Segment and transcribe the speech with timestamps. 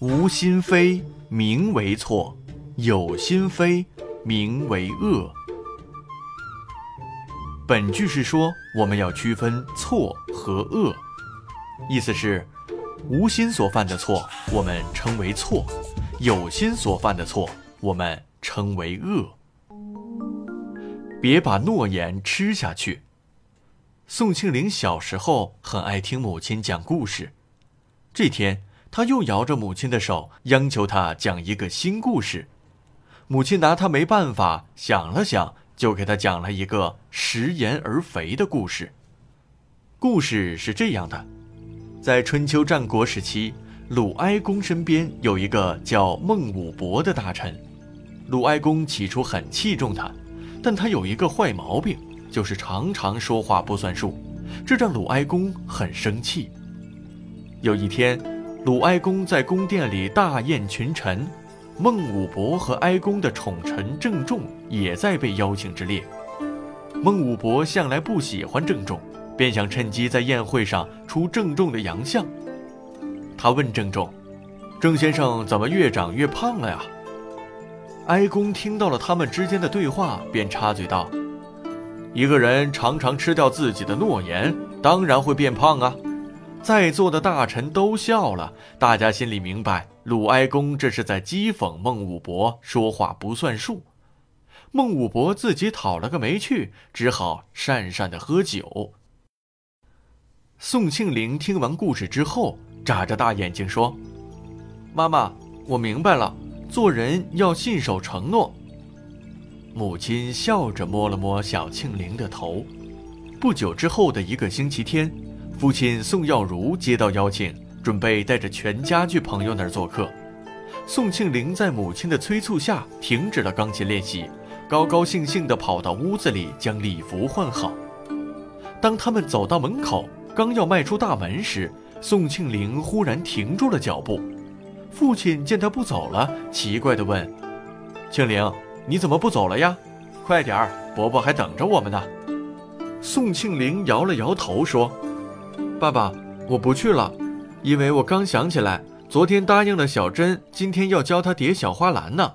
[0.00, 2.36] 无心非名为错，
[2.76, 3.84] 有心非
[4.24, 5.28] 名为恶。
[7.66, 10.94] 本句是说我们要区分错和恶，
[11.90, 12.46] 意思是
[13.08, 15.66] 无心所犯的错我们称为错，
[16.20, 19.28] 有心所犯的错我们称为恶。
[21.20, 23.02] 别把诺言吃下去。
[24.06, 27.32] 宋庆龄小时候很爱听母亲讲故事，
[28.14, 28.62] 这天。
[28.98, 32.48] 他又摇着母亲的手，央求他讲一个新故事。
[33.28, 38.92] 母亲拿他没办法，想了想，就给他讲了一个食言而肥的故事。
[40.00, 41.24] 故事是这样的：
[42.02, 43.54] 在春秋战国时期，
[43.88, 47.56] 鲁哀公身边有一个叫孟武伯的大臣。
[48.26, 50.10] 鲁哀公起初很器重他，
[50.60, 51.96] 但他有一个坏毛病，
[52.32, 54.18] 就是常常说话不算数，
[54.66, 56.50] 这让鲁哀公很生气。
[57.60, 58.18] 有一天。
[58.64, 61.26] 鲁哀公在宫殿里大宴群臣，
[61.78, 66.04] 孟武伯和哀公的宠臣郑重也在被邀请之列。
[66.94, 69.00] 孟武伯向来不喜欢郑重，
[69.36, 72.26] 便想趁机在宴会上出郑重的洋相。
[73.38, 74.12] 他问郑重
[74.80, 76.82] ：“郑先生怎么越长越胖了呀？”
[78.08, 81.08] 哀公听到了他们之间的对话，便插嘴道
[82.12, 85.94] ：“一个人常常吃掉自己的诺言，当然会变胖啊。”
[86.68, 93.82] 在座的大臣都笑了，大家心里明白，鲁哀公这是在讥讽孟武伯说话不算数。
[94.70, 98.92] 孟武伯自己讨了个没趣，只好讪讪的喝酒。
[100.58, 103.96] 宋庆龄听完故事之后，眨着大眼睛说
[104.92, 105.32] ：“妈妈，
[105.66, 106.36] 我明白了，
[106.68, 108.52] 做人要信守承诺。”
[109.72, 112.62] 母亲笑着摸了摸小庆龄的头。
[113.40, 115.10] 不久之后的一个星期天。
[115.58, 120.08] 父亲宋耀如接到邀请，准备带着全家去朋友那儿做客。
[120.86, 124.30] 宋庆龄在母亲的催促下停止了钢琴练习，
[124.68, 127.72] 高高兴兴地跑到屋子里将礼服换好。
[128.80, 134.20] 当他们走到门口，刚要迈出大门时，宋庆龄忽然停住了脚步。
[134.92, 137.28] 父亲见他不走了，奇怪地问
[138.12, 138.48] ：“庆龄，
[138.86, 139.76] 你怎么不走了呀？
[140.24, 142.00] 快点儿，伯伯还等着我们呢。”
[143.02, 144.88] 宋庆龄摇了摇头说。
[145.78, 146.12] 爸爸，
[146.48, 147.14] 我不去了，
[147.62, 152.34] 因为我刚想起来，昨天答应了小珍，今天要教她叠小花篮呢。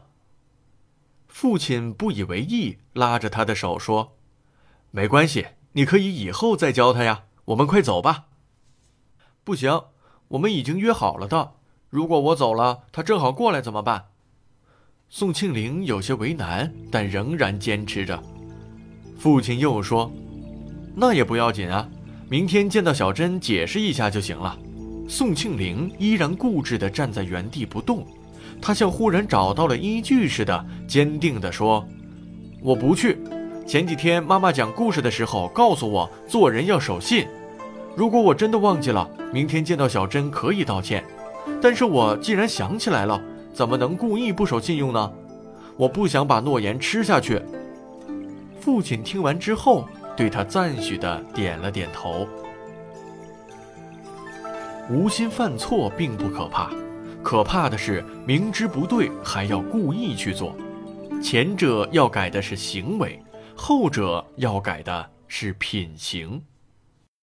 [1.28, 4.16] 父亲不以为意，拉着他的手说
[4.92, 7.24] ：“没关系，你可以以后再教她呀。
[7.46, 8.28] 我们快走吧。”
[9.44, 9.84] 不行，
[10.30, 11.56] 我们已经约好了的。
[11.90, 14.06] 如果我走了，她正好过来怎么办？
[15.10, 18.24] 宋庆龄有些为难，但仍然坚持着。
[19.18, 20.10] 父亲又说
[20.96, 21.90] ：“那也不要紧啊。”
[22.34, 24.58] 明天见到小珍，解释一下就行了。
[25.08, 28.04] 宋庆龄依然固执地站在原地不动，
[28.60, 31.88] 他像忽然找到了依据似的，坚定地说
[32.60, 33.20] ：“我不去。
[33.68, 37.28] 前几天妈妈讲故事的时候告诉我，做人要守信。
[37.96, 41.04] 如果我真的忘记了，明天见到小珍可以道歉。
[41.62, 43.22] 但是我既然想起来了，
[43.54, 45.14] 怎么能故意不守信用呢？
[45.78, 47.40] 我不想把诺言吃下去。”
[48.60, 49.88] 父亲听完之后。
[50.16, 52.28] 对他赞许的点了点头。
[54.90, 56.70] 无心犯错并不可怕，
[57.24, 60.56] 可怕的是明知不对还要故意去做。
[61.22, 63.18] 前者要改的是行为，
[63.56, 66.42] 后者要改的是品行。